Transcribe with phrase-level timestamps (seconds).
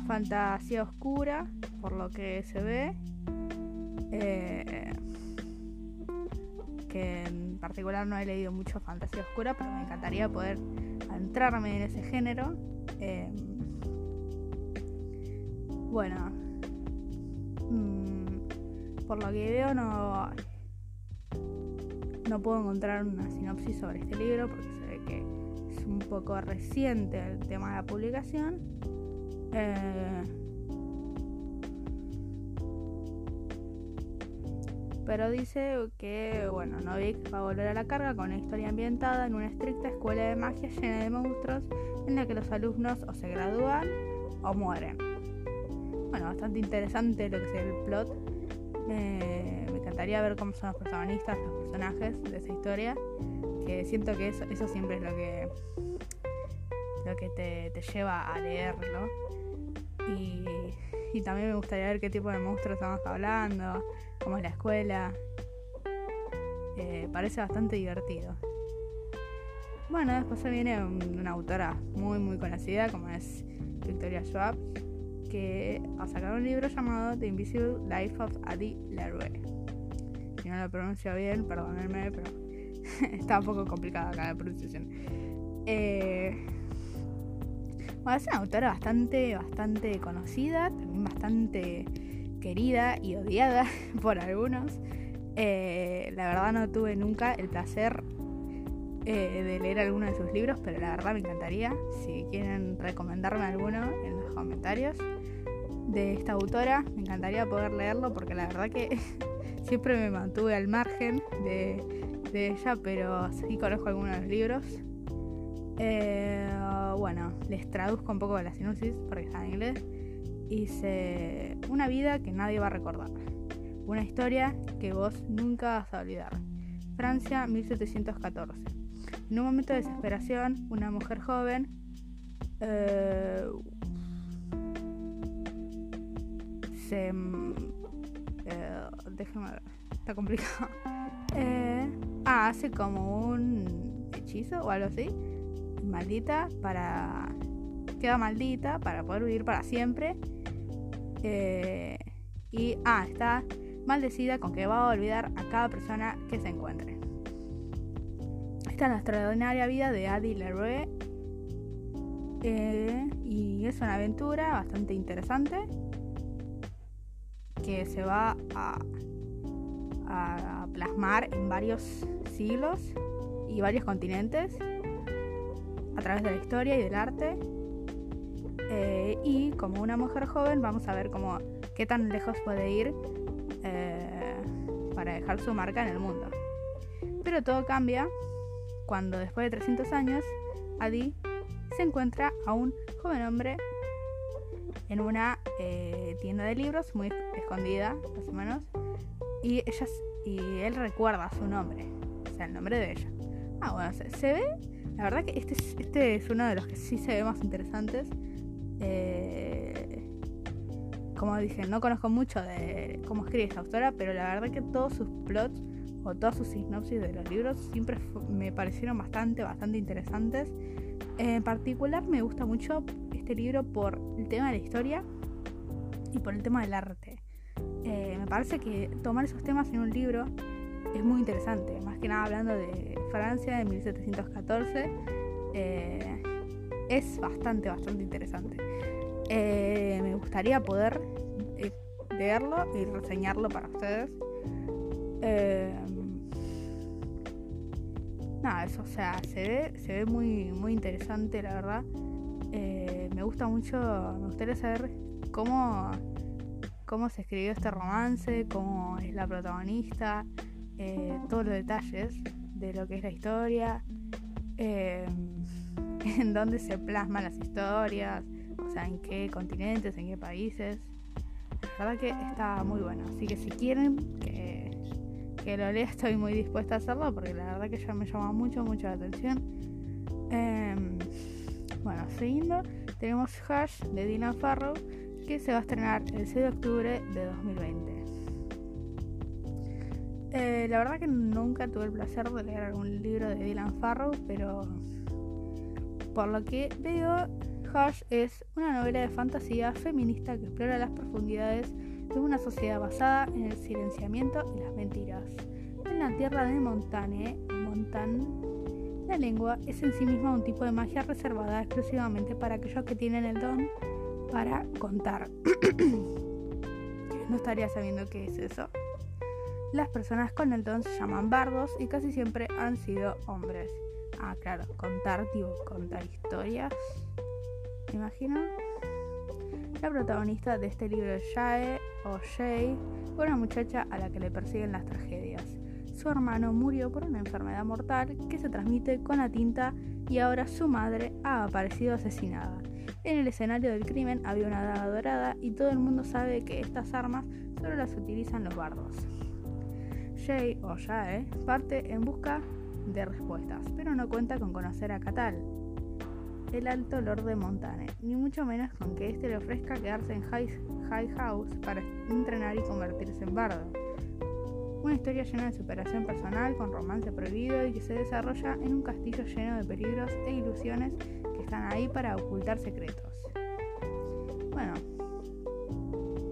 [0.00, 1.46] fantasía oscura,
[1.80, 2.96] por lo que se ve.
[4.12, 4.92] Eh,
[6.88, 10.58] que en particular no he leído mucho fantasía oscura, pero me encantaría poder
[11.14, 12.56] entrarme en ese género.
[13.00, 13.28] Eh,
[15.90, 16.30] bueno,
[17.70, 20.30] mm, por lo que veo no,
[22.28, 25.18] no puedo encontrar una sinopsis sobre este libro porque se ve que
[25.74, 28.58] es un poco reciente el tema de la publicación.
[29.52, 30.22] Eh,
[35.06, 39.26] pero dice que, bueno, Novik va a volver a la carga con una historia ambientada
[39.26, 41.62] en una estricta escuela de magia llena de monstruos
[42.06, 43.88] en la que los alumnos o se gradúan
[44.42, 44.98] o mueren.
[46.10, 48.14] Bueno, bastante interesante lo que es el plot.
[48.86, 52.94] me encantaría ver cómo son los protagonistas, los personajes de esa historia.
[53.64, 55.48] Que siento que eso siempre es lo que
[57.16, 59.08] que te, te lleva a leerlo.
[60.08, 60.44] Y
[61.12, 63.84] y también me gustaría ver qué tipo de monstruos estamos hablando,
[64.22, 65.14] cómo es la escuela.
[66.76, 68.36] Eh, parece bastante divertido.
[69.88, 73.42] Bueno, después se viene una autora muy muy conocida como es
[73.86, 74.54] Victoria Schwab,
[75.30, 79.42] que ha sacado un libro llamado The Invisible Life of Addie LaRue.
[80.42, 82.30] Si no lo pronuncio bien, perdónenme, pero
[83.12, 84.88] está un poco complicada acá la pronunciación.
[85.66, 86.36] Eh,
[88.16, 91.84] es una autora bastante, bastante conocida, también bastante
[92.40, 93.66] querida y odiada
[94.02, 94.78] por algunos.
[95.36, 98.02] Eh, la verdad no tuve nunca el placer
[99.04, 101.74] eh, de leer alguno de sus libros, pero la verdad me encantaría.
[102.04, 104.96] Si quieren recomendarme alguno en los comentarios
[105.86, 108.98] de esta autora, me encantaría poder leerlo porque la verdad que
[109.62, 111.82] siempre me mantuve al margen de,
[112.32, 114.87] de ella, pero sí conozco algunos de los libros.
[115.78, 116.50] Eh,
[116.98, 119.84] bueno, les traduzco un poco la sinopsis porque está en inglés.
[120.48, 123.10] Dice, una vida que nadie va a recordar.
[123.86, 126.32] Una historia que vos nunca vas a olvidar.
[126.96, 128.58] Francia, 1714.
[129.30, 131.68] En un momento de desesperación, una mujer joven...
[132.60, 133.46] Eh,
[136.88, 137.08] se...
[137.08, 137.12] Eh,
[139.12, 139.62] déjame ver.
[139.92, 140.68] Está complicado.
[141.34, 141.86] Eh,
[142.24, 145.10] ah, hace como un hechizo o algo así
[145.88, 147.34] maldita para.
[148.00, 150.16] queda maldita para poder vivir para siempre.
[151.22, 151.98] Eh,
[152.50, 152.76] y.
[152.84, 153.44] Ah, está
[153.86, 156.98] maldecida con que va a olvidar a cada persona que se encuentre.
[158.70, 160.88] Esta es la extraordinaria vida de Adi Leroy.
[162.44, 165.56] Eh, y es una aventura bastante interesante
[167.64, 168.78] que se va a,
[170.06, 172.06] a plasmar en varios
[172.36, 172.80] siglos
[173.48, 174.56] y varios continentes
[175.98, 177.36] a través de la historia y del arte.
[178.70, 181.38] Eh, y como una mujer joven vamos a ver cómo,
[181.74, 182.92] qué tan lejos puede ir
[183.64, 184.36] eh,
[184.94, 186.30] para dejar su marca en el mundo.
[187.24, 188.06] Pero todo cambia
[188.86, 190.24] cuando después de 300 años
[190.78, 191.14] Adi
[191.76, 192.72] se encuentra a un
[193.02, 193.56] joven hombre
[194.88, 198.62] en una eh, tienda de libros muy escondida, más o menos,
[199.42, 199.86] y, ella,
[200.24, 201.86] y él recuerda su nombre,
[202.30, 203.10] o sea, el nombre de ella.
[203.60, 206.74] Ah, bueno, se ve la verdad que este es, este es uno de los que
[206.74, 208.08] sí se ve más interesantes.
[208.80, 210.02] Eh,
[211.16, 214.94] como dije, no conozco mucho de cómo escribe esta autora, pero la verdad que todos
[214.94, 215.62] sus plots
[216.02, 217.96] o todas sus sinopsis de los libros siempre
[218.28, 220.52] me parecieron bastante, bastante interesantes.
[221.16, 222.82] En particular me gusta mucho
[223.14, 225.04] este libro por el tema de la historia
[226.12, 227.20] y por el tema del arte.
[227.84, 230.26] Eh, me parece que tomar esos temas en un libro
[230.94, 234.90] es muy interesante, más que nada hablando de Francia de 1714,
[235.54, 236.22] eh,
[236.88, 238.56] es bastante, bastante interesante.
[239.28, 241.00] Eh, me gustaría poder
[241.56, 241.72] eh,
[242.16, 244.10] leerlo y reseñarlo para ustedes.
[248.42, 251.82] nada, eso, o sea, se ve, se ve muy, muy interesante, la verdad.
[253.14, 253.76] me gusta mucho,
[254.20, 254.90] me gustaría saber
[255.32, 255.90] cómo,
[256.86, 260.24] cómo se escribió este romance, cómo es la protagonista.
[260.78, 262.14] Eh, todos los detalles
[262.54, 263.84] de lo que es la historia,
[264.56, 265.06] eh,
[266.04, 268.24] en dónde se plasman las historias,
[268.58, 270.78] o sea, en qué continentes, en qué países.
[271.78, 273.04] La verdad que está muy bueno.
[273.08, 277.70] Así que si quieren que, lo lea, estoy muy dispuesta a hacerlo porque la verdad
[277.70, 279.42] que ya me llama mucho, mucho la atención.
[280.30, 280.98] Em,
[281.82, 282.62] bueno, siguiendo,
[282.98, 284.74] tenemos Hush de Dina Farrow
[285.26, 287.97] que se va a estrenar el 6 de octubre de 2020.
[290.40, 294.12] Eh, la verdad que nunca tuve el placer de leer algún libro de Dylan Farrow,
[294.28, 294.62] pero
[296.14, 297.26] por lo que veo,
[297.74, 303.24] Hush es una novela de fantasía feminista que explora las profundidades de una sociedad basada
[303.34, 305.24] en el silenciamiento y las mentiras.
[305.84, 308.20] En la tierra de Montane, Montan,
[309.08, 312.94] la lengua es en sí misma un tipo de magia reservada exclusivamente para aquellos que
[312.94, 313.68] tienen el don
[314.30, 315.28] para contar.
[317.28, 318.68] no estaría sabiendo qué es eso.
[319.72, 323.70] Las personas con el don se llaman bardos y casi siempre han sido hombres.
[324.18, 326.72] Ah, claro, contar, tipo, contar historias.
[327.88, 328.40] ¿Me imagino?
[329.82, 332.78] La protagonista de este libro es Shae o Shay,
[333.18, 335.44] una muchacha a la que le persiguen las tragedias.
[335.94, 339.74] Su hermano murió por una enfermedad mortal que se transmite con la tinta
[340.08, 342.56] y ahora su madre ha aparecido asesinada.
[343.04, 346.60] En el escenario del crimen había una daga dorada y todo el mundo sabe que
[346.60, 347.26] estas armas
[347.60, 348.96] solo las utilizan los bardos.
[350.28, 352.42] Jay o Jae parte en busca
[352.86, 355.34] de respuestas, pero no cuenta con conocer a Catal,
[356.52, 360.20] el alto lord de Montane, ni mucho menos con que éste le ofrezca quedarse en
[360.20, 360.48] High,
[360.90, 361.80] High House para
[362.10, 363.72] entrenar y convertirse en bardo.
[364.82, 368.82] Una historia llena de superación personal, con romance prohibido y que se desarrolla en un
[368.82, 373.12] castillo lleno de peligros e ilusiones que están ahí para ocultar secretos.
[374.52, 374.74] Bueno,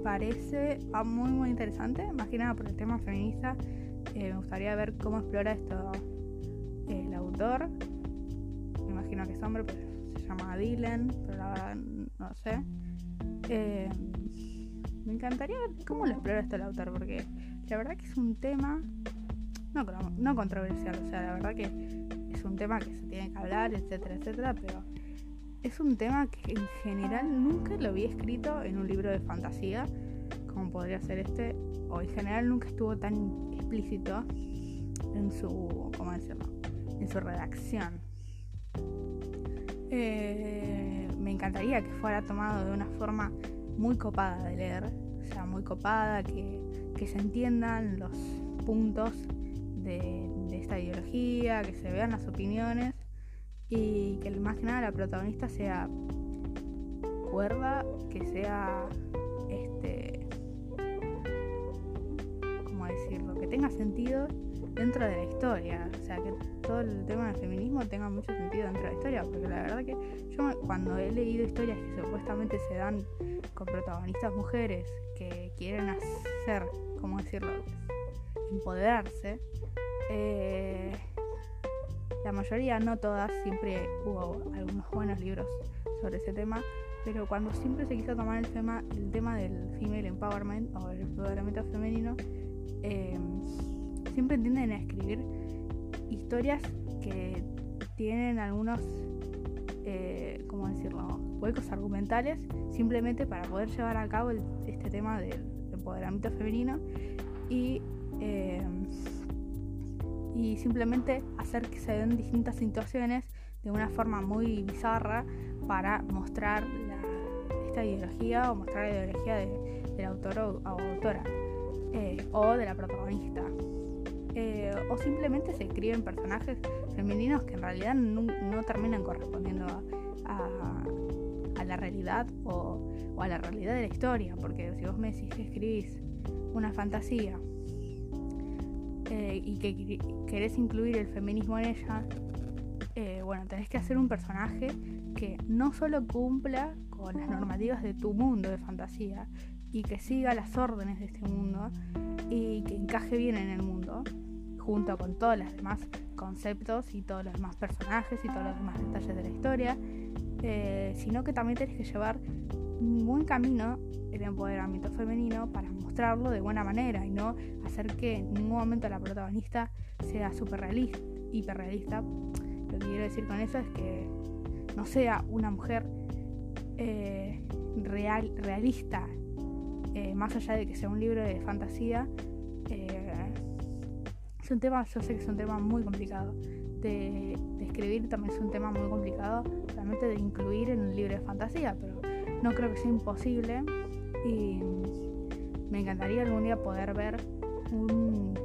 [0.05, 3.57] parece muy muy interesante, más que nada por el tema feminista.
[4.17, 5.93] Eh, me gustaría ver cómo explora esto
[6.89, 7.69] el autor.
[7.69, 9.79] Me imagino que es hombre, pero
[10.19, 11.77] se llama Dylan, pero la verdad
[12.19, 12.65] no sé.
[13.51, 13.91] Eh,
[15.05, 17.27] me encantaría ver cómo lo explora esto el autor, porque
[17.69, 18.81] la verdad que es un tema
[19.75, 19.85] no,
[20.17, 21.65] no controversial, o sea, la verdad que
[22.33, 24.83] es un tema que se tiene que hablar, etcétera, etcétera, pero
[25.63, 29.85] es un tema que en general nunca lo había escrito en un libro de fantasía,
[30.47, 31.55] como podría ser este,
[31.91, 34.23] o en general nunca estuvo tan explícito
[35.15, 36.47] en su, ¿cómo decirlo?
[37.01, 38.01] En su redacción.
[39.91, 43.33] Eh, me encantaría que fuera tomado de una forma
[43.77, 46.65] muy copada de leer, o sea, muy copada, que,
[47.07, 48.13] se entiendan los
[48.65, 49.13] puntos
[49.83, 52.95] de, esta ideología, que se vean las opiniones
[53.69, 55.89] y que más que nada la protagonista sea
[57.31, 58.89] cuerda, que sea
[59.49, 60.06] este
[63.67, 64.29] tenga sentido
[64.75, 66.33] dentro de la historia, o sea que
[66.63, 69.85] todo el tema del feminismo tenga mucho sentido dentro de la historia, porque la verdad
[69.85, 69.97] que
[70.31, 73.05] yo cuando he leído historias que supuestamente se dan
[73.55, 74.87] con protagonistas mujeres
[75.17, 76.65] que quieren hacer,
[77.01, 77.51] ¿cómo decirlo?,
[78.51, 79.41] empoderarse,
[80.11, 80.93] eh,
[82.25, 85.47] la mayoría, no todas, siempre hubo algunos buenos libros
[86.01, 86.63] sobre ese tema,
[87.05, 91.01] pero cuando siempre se quiso tomar el tema, el tema del female empowerment o el
[91.01, 92.17] empoderamiento femenino,
[92.83, 93.19] eh,
[94.15, 95.21] siempre tienden a escribir
[96.11, 96.63] historias
[97.03, 97.43] que
[97.97, 98.81] tienen algunos,
[99.85, 102.39] eh, ¿cómo decirlo?, huecos argumentales,
[102.73, 104.31] simplemente para poder llevar a cabo
[104.67, 106.79] este tema del empoderamiento femenino
[107.49, 107.83] y
[108.21, 108.63] eh,
[110.37, 113.25] y simplemente hacer que se den distintas situaciones
[113.63, 115.25] de una forma muy bizarra
[115.67, 116.63] para mostrar
[117.67, 121.23] esta ideología o mostrar la ideología del autor o, autora
[121.93, 123.43] eh, o de la protagonista.
[124.35, 126.59] Eh, o simplemente se escriben personajes
[126.95, 129.67] femeninos que en realidad no, terminan correspondiendo
[130.27, 130.85] a,
[131.65, 135.43] la realidad o, a la realidad de la historia, porque si vos me decís que
[135.43, 136.01] escribís
[136.55, 137.41] una fantasía
[139.11, 142.05] eh, y que querés incluir el feminismo en ella,
[143.25, 144.69] bueno, tenés que hacer un personaje
[145.17, 149.27] que no solo cumpla con las normativas de tu mundo de fantasía
[149.73, 151.71] y que siga las órdenes de este mundo
[152.31, 154.05] y que encaje bien en el mundo,
[154.59, 155.81] junto con todos los demás
[156.17, 159.79] conceptos y todos los demás personajes y todos los demás detalles de la historia,
[160.43, 162.19] eh, sino que también tenés que llevar
[162.81, 163.79] un buen camino
[164.17, 168.89] el empoderamiento femenino para mostrarlo de buena manera y no hacer que en ningún momento
[168.89, 169.71] la protagonista
[170.03, 170.99] sea super realista,
[171.33, 172.01] hiperrealista.
[172.01, 174.07] Lo que quiero decir con eso es que
[174.77, 175.87] no sea una mujer
[176.79, 177.43] eh,
[177.83, 179.07] real, realista,
[179.97, 182.07] eh, más allá de que sea un libro de fantasía.
[182.69, 183.33] Eh,
[184.43, 186.35] es un tema, yo sé que es un tema muy complicado
[186.83, 189.43] de, escribir, también es un tema muy complicado
[189.75, 192.03] realmente de incluir en un libro de fantasía, pero
[192.43, 193.63] no creo que sea imposible
[194.27, 194.61] y
[195.71, 197.17] me encantaría algún día poder ver
[197.73, 198.39] un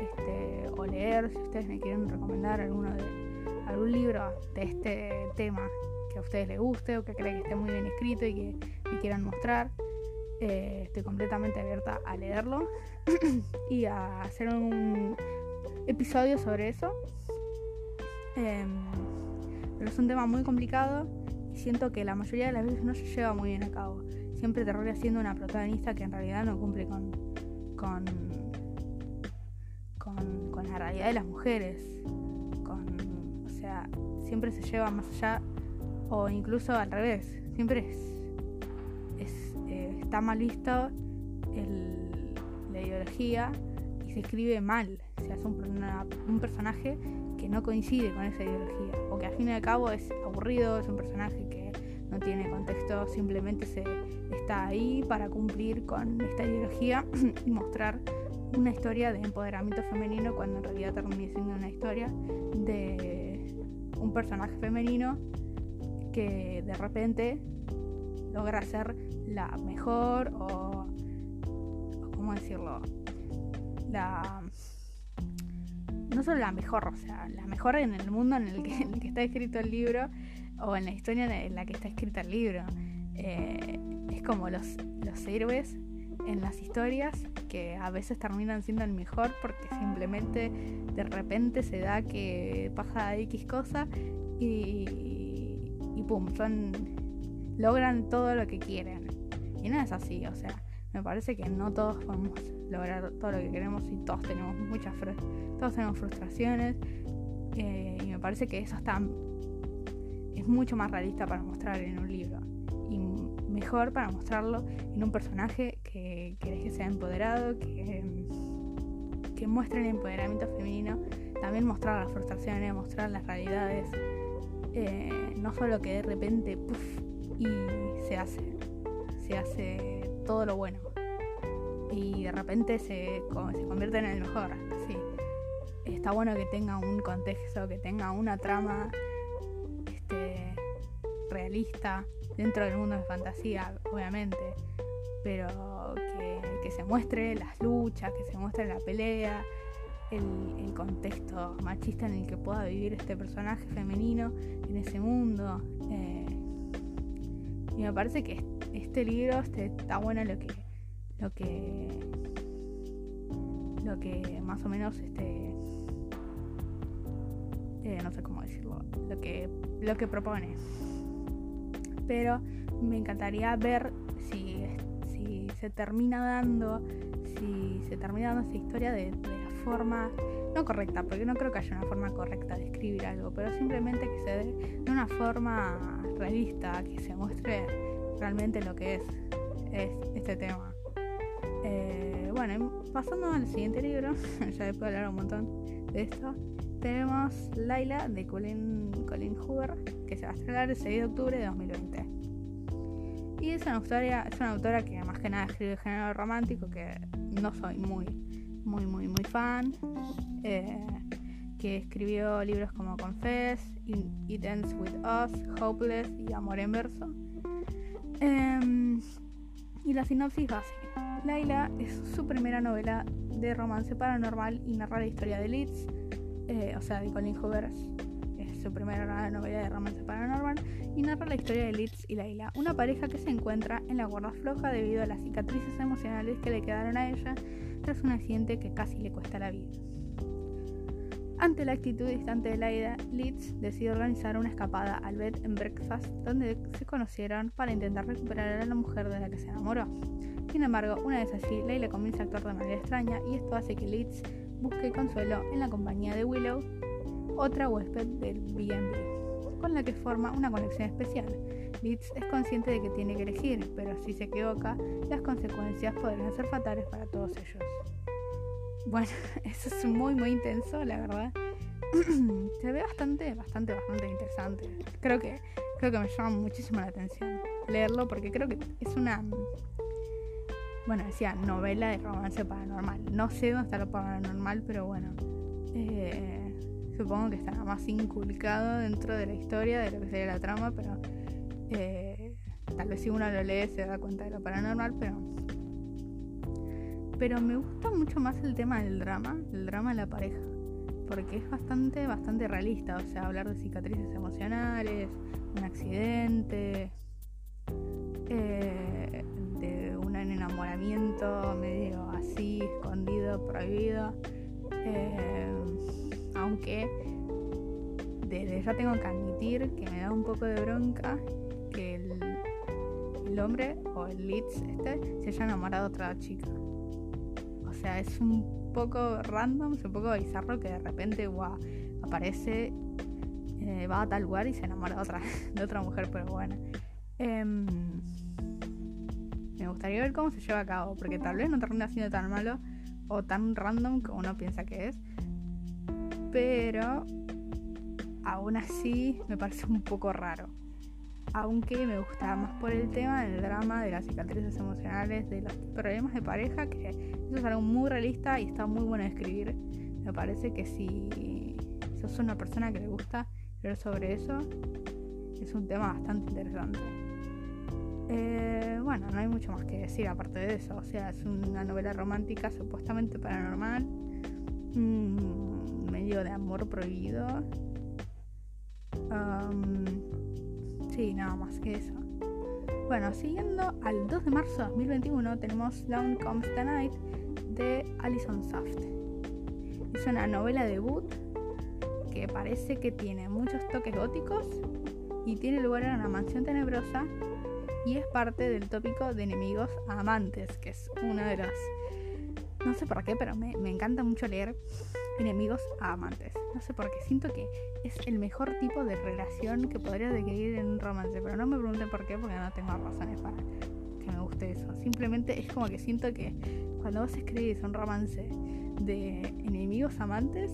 [0.00, 3.02] este, o leer si ustedes me quieren recomendar alguno de
[3.66, 5.68] algún libro de este tema
[6.12, 8.56] que a ustedes les guste o que creen que esté muy bien escrito y que
[8.92, 9.70] me quieran mostrar
[10.44, 12.68] eh, estoy completamente abierta a leerlo
[13.70, 15.16] y a hacer un
[15.86, 16.92] episodio sobre eso
[18.36, 18.68] em,
[19.78, 21.06] pero es un tema muy complicado
[21.54, 24.02] y siento que la mayoría de las veces no se lleva muy bien a cabo.
[24.38, 27.12] Siempre termina siendo una protagonista que en realidad no cumple con,
[27.76, 28.04] con,
[30.50, 31.78] con, la realidad de las mujeres.
[32.64, 33.88] Con, o sea,
[34.26, 35.40] siempre se lleva más allá
[36.10, 37.40] o incluso al revés.
[37.54, 38.13] Siempre es,
[39.74, 40.90] eh, está mal visto
[42.72, 43.52] la ideología
[44.06, 44.98] y se escribe mal.
[45.18, 46.98] Se hace un personaje
[47.38, 50.78] que no coincide con esa ideología o que al fin y al cabo es aburrido,
[50.78, 51.72] es un personaje que
[52.10, 53.84] no tiene contexto, simplemente se
[54.32, 57.04] está ahí para cumplir con esta ideología
[57.46, 57.98] y mostrar
[58.56, 62.08] una historia de empoderamiento femenino cuando en realidad termina siendo una historia
[62.56, 63.40] de
[63.98, 65.18] un personaje femenino
[66.12, 67.38] que de repente
[68.34, 68.94] logra ser
[69.26, 70.86] la mejor o,
[71.46, 72.82] o cómo decirlo
[73.90, 74.42] la
[76.14, 79.22] no solo la mejor, o sea, la mejor en el mundo en el que, está
[79.22, 80.08] escrito el libro
[80.60, 82.64] o en la historia en la que está escrito el libro.
[83.14, 83.78] Eh,
[84.12, 85.74] es como los, los héroes
[86.26, 90.50] en las historias que a veces terminan siendo el mejor porque simplemente
[90.94, 93.86] de repente se da que pasa X cosa
[94.38, 95.58] y,
[95.96, 96.72] y pum, son
[97.56, 99.08] logran todo lo que quieren.
[99.62, 100.54] Y no es así, o sea,
[100.94, 102.30] me parece que no todos podemos
[102.70, 104.94] lograr todo lo que queremos y todos tenemos muchas
[105.58, 106.76] todos tenemos frustraciones
[107.56, 109.00] eh, y me parece que eso está
[110.34, 112.38] es mucho más realista para mostrar en un libro
[112.90, 112.98] y
[113.50, 118.26] mejor para mostrarlo en un personaje que querés que sea empoderado que,
[119.36, 120.98] que muestre el empoderamiento femenino
[121.40, 123.90] también mostrar las frustraciones mostrar las realidades
[124.74, 127.03] eh, no solo que de repente puff,
[127.38, 127.46] y
[128.06, 128.54] se hace
[129.26, 130.78] se hace todo lo bueno.
[131.90, 134.50] Y de repente se, se convierte en el mejor.
[134.86, 134.96] Sí.
[135.84, 138.90] Está bueno que tenga un contexto, que tenga una trama
[139.86, 140.54] este,
[141.30, 142.04] realista
[142.36, 144.36] dentro del mundo de fantasía, obviamente.
[145.22, 149.44] Pero que, que se muestre las luchas, que se muestre la pelea,
[150.10, 154.32] el, contexto machista en el que pueda vivir este personaje femenino
[154.68, 155.62] en ese mundo.
[155.90, 156.23] Eh,
[157.76, 160.46] y me parece que este libro este, está bueno lo que
[161.18, 161.88] lo que
[163.84, 165.54] lo que más o menos este
[167.84, 169.48] eh, no sé cómo decirlo lo que
[169.80, 170.56] lo que propone.
[172.06, 172.40] Pero
[172.82, 173.92] me encantaría ver
[174.28, 174.66] si,
[175.06, 176.80] si se termina dando
[177.38, 180.10] si se termina dando esa historia de, de la forma
[180.54, 184.08] no correcta, porque no creo que haya una forma correcta de escribir algo, pero simplemente
[184.08, 187.66] que se dé de una forma realista, que se muestre
[188.20, 189.02] realmente lo que es,
[190.14, 190.72] este tema.
[191.64, 194.14] Eh, bueno, pasando al siguiente libro,
[194.52, 196.34] ya después de hablar un montón de esto,
[196.80, 199.74] tenemos Laila de Colin, Colin Hoover,
[200.06, 202.06] que se va a estrenar el 6 de octubre de 2020.
[203.40, 206.94] Y es una, autora, es una autora que más que nada escribe género romántico, que
[207.42, 208.06] no soy muy,
[208.64, 209.74] muy, muy, muy fan.
[210.42, 210.86] Eh,
[211.58, 217.14] que escribió libros como Confess, It Ends With Us, Hopeless y Amor en Verso.
[218.20, 219.00] Em,
[219.84, 221.22] y la sinopsis básica.
[221.24, 225.86] Laila es su primera novela de romance paranormal y narra la historia de Leeds,
[226.48, 227.70] eh, o sea, de Colin Hoover.
[228.38, 230.56] Es su primera novela de romance paranormal
[230.96, 234.04] y narra la historia de Leeds y Laila, una pareja que se encuentra en la
[234.04, 237.34] guarda floja debido a las cicatrices emocionales que le quedaron a ella
[237.84, 239.70] tras un accidente que casi le cuesta la vida.
[241.38, 246.06] Ante la actitud distante de Laida, Leeds decide organizar una escapada al bed and breakfast
[246.24, 249.86] donde se conocieron para intentar recuperar a la mujer de la que se enamoró.
[250.50, 253.76] Sin embargo, una vez allí, Leila comienza a actuar de manera extraña y esto hace
[253.76, 254.22] que Leeds
[254.62, 256.62] busque consuelo en la compañía de Willow,
[257.36, 261.26] otra huésped del B&B, con la que forma una conexión especial.
[261.84, 264.74] Leeds es consciente de que tiene que elegir, pero si se equivoca,
[265.10, 267.62] las consecuencias podrían ser fatales para todos ellos.
[268.86, 269.06] Bueno,
[269.44, 271.32] eso es muy muy intenso, la verdad.
[272.62, 274.64] Se ve bastante, bastante, bastante interesante.
[275.00, 275.38] Creo que,
[275.78, 277.38] creo que me llama muchísimo la atención
[277.68, 279.22] leerlo porque creo que es una
[280.86, 283.00] bueno, decía novela de romance paranormal.
[283.12, 285.14] No sé dónde está lo paranormal, pero bueno.
[285.74, 290.40] Eh, supongo que estará más inculcado dentro de la historia de lo que sería la
[290.40, 290.98] trama, pero
[291.70, 292.34] eh,
[292.76, 295.34] tal vez si uno lo lee se da cuenta de lo paranormal, pero
[297.18, 300.40] pero me gusta mucho más el tema del drama, el drama de la pareja,
[301.08, 305.08] porque es bastante, bastante realista, o sea, hablar de cicatrices emocionales,
[305.56, 306.90] un accidente,
[308.28, 309.24] eh,
[309.60, 314.12] de un enamoramiento medio así, escondido, prohibido,
[314.72, 315.52] eh,
[316.34, 316.88] aunque
[318.28, 321.16] desde ya tengo que admitir que me da un poco de bronca
[323.34, 326.48] el hombre o el leads este se haya enamorado de otra chica.
[327.68, 331.28] O sea, es un poco random, es un poco bizarro que de repente
[332.04, 332.72] aparece,
[333.60, 335.20] eh, va a tal lugar y se enamora de otra,
[335.52, 336.54] de otra mujer, pero bueno.
[337.18, 337.66] Em,
[339.58, 342.30] me gustaría ver cómo se lleva a cabo, porque tal vez no termina siendo tan
[342.30, 342.60] malo
[343.08, 344.98] o tan random como uno piensa que es.
[346.30, 347.04] Pero
[348.24, 350.53] aún así me parece un poco raro.
[351.34, 355.52] Aunque me gustaba más por el tema del drama, de las cicatrices emocionales, de los
[355.74, 359.52] problemas de pareja, que eso es algo muy realista y está muy bueno de escribir.
[360.04, 361.56] Me parece que si
[362.00, 363.26] sos una persona que le gusta
[363.64, 364.38] leer sobre eso,
[365.42, 366.78] es un tema bastante interesante.
[368.10, 370.76] Eh, bueno, no hay mucho más que decir aparte de eso.
[370.76, 373.84] O sea, es una novela romántica supuestamente paranormal.
[375.90, 377.26] medio de amor prohibido.
[380.94, 381.92] Sí, nada más que eso.
[382.86, 386.92] Bueno, siguiendo al 2 de marzo de 2021 tenemos Down Comes the Night
[387.50, 388.78] de Alison Saft.
[389.94, 391.04] Es una novela debut
[392.12, 394.46] que parece que tiene muchos toques góticos
[395.26, 397.04] y tiene lugar en una mansión tenebrosa
[397.86, 401.54] y es parte del tópico de enemigos amantes, que es una de las...
[402.64, 404.56] No sé por qué, pero me, encanta mucho leer
[405.18, 406.32] enemigos amantes.
[406.54, 407.46] No sé por qué, siento que
[407.82, 411.58] es el mejor tipo de relación que podría adquirir en un romance, pero no me
[411.58, 414.66] pregunten por qué, porque no tengo razones para que me guste eso.
[414.82, 416.34] Simplemente es como que siento que
[416.80, 418.28] cuando vos escribís un romance
[418.80, 420.52] de enemigos amantes,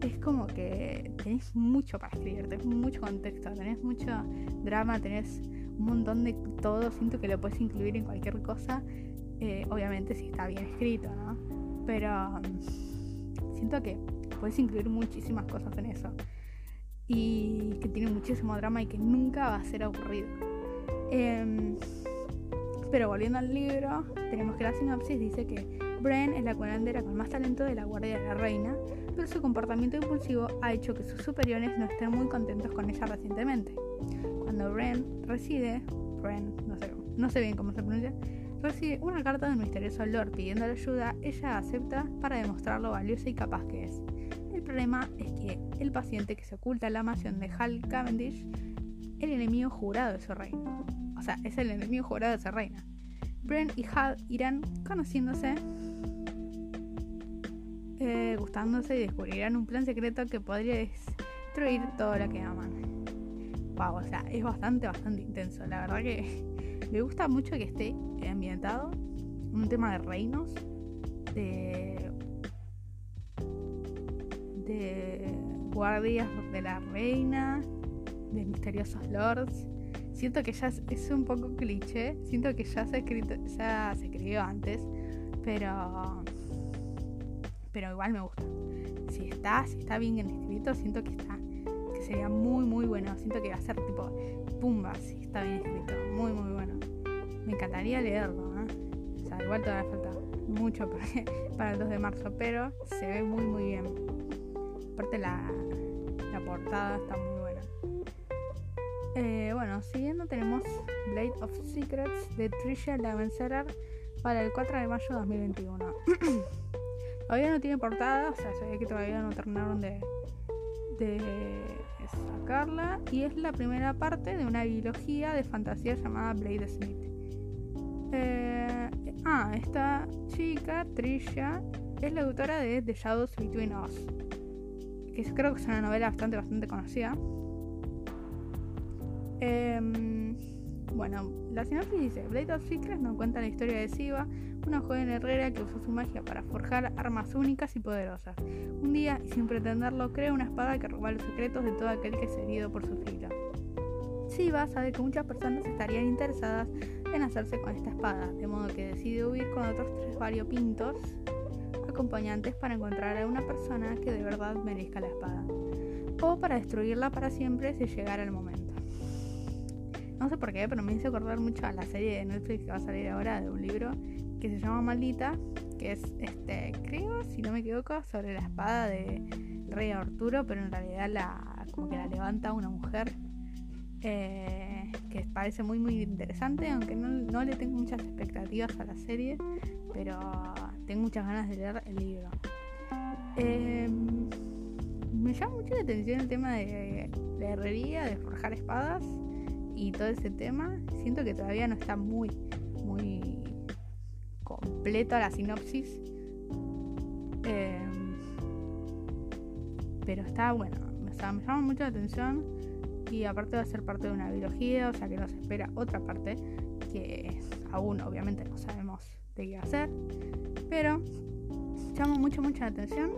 [0.00, 4.06] es como que tenés mucho para escribir, tenés mucho contexto, tenés mucho
[4.62, 5.40] drama, tenés
[5.78, 8.82] un montón de todo, siento que lo puedes incluir en cualquier cosa,
[9.40, 11.36] eh, obviamente si está bien escrito, ¿no?
[11.86, 12.40] Pero
[13.64, 13.96] siento que
[14.40, 16.10] puedes incluir muchísimas cosas en eso
[17.06, 20.28] y que tiene muchísimo drama y que nunca va a ser aburrido.
[21.10, 21.76] Em,
[22.90, 27.16] pero volviendo al libro, tenemos que la sinopsis dice que Bren es la curandera con
[27.16, 28.76] más talento de la Guardia de la Reina,
[29.16, 33.06] pero su comportamiento impulsivo ha hecho que sus superiores no estén muy contentos con ella
[33.06, 33.74] recientemente.
[34.42, 35.80] Cuando Bren recibe,
[36.20, 38.12] Bren, no sé, no sé bien cómo se pronuncia,
[38.64, 43.28] recibe una carta de un misterioso Lord pidiendo ayuda, ella acepta para demostrar lo valiosa
[43.28, 44.00] y capaz que es.
[44.54, 48.46] El problema es que el paciente que se oculta la mansión de Hal Cavendish,
[49.20, 50.86] el enemigo jurado de su reino.
[51.18, 52.82] O sea, es el enemigo jurado de su reina.
[53.42, 55.56] Bren y Hal irán conociéndose
[58.00, 63.04] eh, gustándose y descubrirán un plan secreto que podría destruir todo lo que aman.
[63.76, 65.66] Wow, o sea, es bastante, bastante intenso.
[65.66, 66.53] La verdad que
[66.94, 67.92] me gusta mucho que esté
[68.30, 68.92] ambientado
[69.52, 70.54] un tema de reinos,
[71.34, 72.08] de,
[74.64, 75.34] de
[75.72, 77.60] guardias de la reina,
[78.30, 79.66] de misteriosos lords.
[80.12, 84.42] Siento que ya es, un poco cliché, siento que ya se, escrito, ya se escribió
[84.42, 84.80] antes,
[85.42, 86.22] pero
[87.72, 88.44] pero igual me gusta.
[89.10, 91.36] Si está, si está bien escrito, siento que está,
[91.92, 93.16] que sería muy, muy bueno.
[93.16, 94.16] Siento que va a ser tipo
[94.60, 95.92] pumba, si está bien escrito.
[96.16, 96.73] Muy, muy bueno.
[97.46, 98.66] Me encantaría leerlo, ¿eh?
[99.16, 100.10] O sea, igual todavía falta
[100.48, 100.90] mucho
[101.56, 103.84] para el 2 de marzo, pero se ve muy, muy bien.
[104.94, 105.50] Aparte la,
[106.44, 107.60] portada está muy buena.
[109.16, 110.62] Eh, bueno, siguiendo tenemos
[111.12, 113.66] Blade of Secrets de Trisha Lavenserer
[114.22, 115.94] para el 4 de mayo de 2021.
[117.26, 120.00] Todavía no tiene portada, o sea, se que todavía no terminaron de,
[122.38, 123.00] sacarla.
[123.10, 127.03] Y es la primera parte de una biología de fantasía llamada Blade Smith.
[128.12, 128.90] Eh,
[129.24, 131.62] ah, esta chica, Trisha,
[132.02, 134.06] es la autora de The Shadows Between Us.
[135.14, 137.16] Que creo que es una novela bastante, bastante conocida.
[139.40, 140.36] Em,
[140.94, 144.26] bueno, la sinopsis dice: Blade of Secrets nos cuenta la historia de Siva,
[144.66, 148.36] una joven herrera que usó su magia para forjar armas únicas y poderosas.
[148.82, 152.12] Un día, y sin pretenderlo, crea una espada que roba los secretos de todo aquel
[152.18, 153.28] que es herido por su filo.
[154.34, 156.66] Siva sabe que muchas personas estarían interesadas
[157.14, 160.96] en hacerse con esta espada, de modo que decide huir con otros tres variopintos
[161.88, 165.44] acompañantes para encontrar a una persona que de verdad merezca la espada,
[166.20, 168.74] o para destruirla para siempre si llegara el momento.
[170.18, 172.70] No sé por qué, pero me hizo acordar mucho a la serie de Netflix que
[172.70, 173.92] va a salir ahora de un libro
[174.40, 175.38] que se llama Maldita,
[175.78, 180.60] que es, este, creo, si no me equivoco, sobre la espada de rey Arturo, pero
[180.60, 183.12] en realidad la, como que la levanta una mujer.
[184.06, 189.38] Eh, que parece muy muy interesante, aunque no, le tengo muchas expectativas a la serie,
[189.94, 190.20] pero
[190.86, 192.28] tengo muchas ganas de leer el libro.
[193.38, 194.28] Em,
[195.10, 199.02] me llama mucho la atención el tema de la herrería, de forjar espadas
[199.74, 202.30] y todo ese tema, siento que todavía no está muy,
[202.84, 203.42] muy
[204.42, 205.98] completo la sinopsis.
[207.44, 208.16] Em,
[210.04, 212.63] pero está bueno, me llama mucho la atención
[213.14, 216.00] y aparte va a ser parte de una biología, o sea que nos espera otra
[216.00, 216.36] parte
[216.92, 219.88] que aún obviamente no sabemos de qué hacer,
[220.68, 221.00] pero
[221.94, 223.12] llama mucho, mucho atención.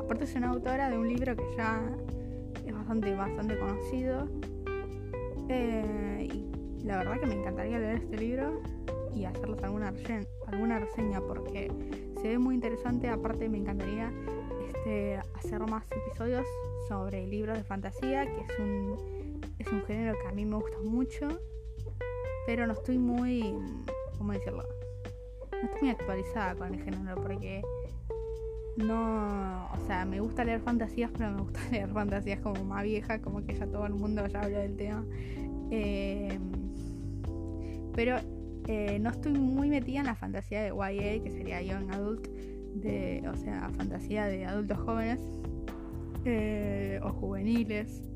[0.00, 1.82] Aparte es una autora de un libro que ya
[2.64, 4.28] es bastante, bastante conocido.
[5.48, 8.62] Eh, y la verdad que me encantaría leer este libro
[9.12, 9.92] y hacerles alguna,
[10.46, 11.72] alguna reseña porque
[12.22, 13.08] se ve muy interesante.
[13.08, 14.12] Aparte me encantaría
[14.68, 16.46] este, hacer más episodios
[16.88, 19.19] sobre libros de fantasía, que es un,
[19.60, 21.28] es un género que a mí me gusta mucho,
[22.46, 23.54] pero no estoy muy,
[24.16, 24.64] ¿cómo decirlo?
[25.52, 27.62] No estoy muy actualizada con el género porque
[28.76, 33.20] no, o sea, me gusta leer fantasías, pero me gusta leer fantasías como más viejas,
[33.20, 35.04] como que ya todo el mundo ya habló del tema.
[35.70, 36.38] Eh,
[37.94, 38.16] pero
[38.66, 43.22] eh, no estoy muy metida en la fantasía de YA, que sería Young Adult, de,
[43.28, 45.20] o sea, fantasía de adultos jóvenes
[46.24, 48.09] eh, o juveniles.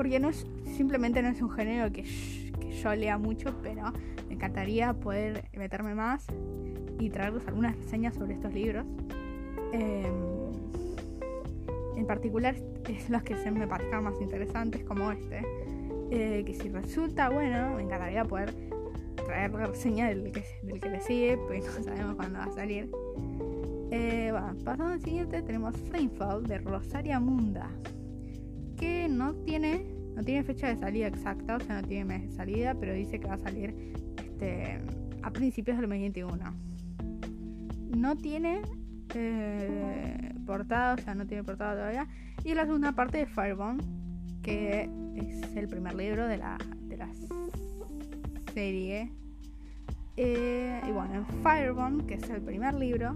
[0.00, 0.46] Porque no es,
[0.78, 2.04] simplemente no es un género que,
[2.58, 3.92] que yo lea mucho, pero
[4.28, 6.24] me encantaría poder meterme más
[6.98, 8.86] y traerles algunas reseñas sobre estos libros.
[9.74, 10.06] Em,
[11.98, 12.56] en particular
[12.88, 15.42] es los que se me parezcan más interesantes como este.
[16.10, 18.54] Eh, que si resulta bueno, me encantaría poder
[19.16, 22.52] traer la reseña del que, del que le sigue, pero no sabemos cuándo va a
[22.52, 22.90] salir.
[23.90, 27.68] Eh, bueno, pasando al siguiente tenemos Flamefall de Rosaria Munda,
[29.10, 32.74] no tiene, no tiene fecha de salida exacta, o sea, no tiene mes de salida,
[32.74, 33.74] pero dice que va a salir
[34.16, 34.80] este,
[35.22, 36.70] a principios del 2021
[37.96, 38.62] no tiene
[39.14, 42.08] eh, portada, o sea, no tiene portada todavía.
[42.44, 43.82] Y la segunda parte de Firebone,
[44.42, 47.08] que es el primer libro de la, de la
[48.54, 49.12] serie.
[50.16, 53.14] Eh, y bueno, en Firebone, que es el primer libro,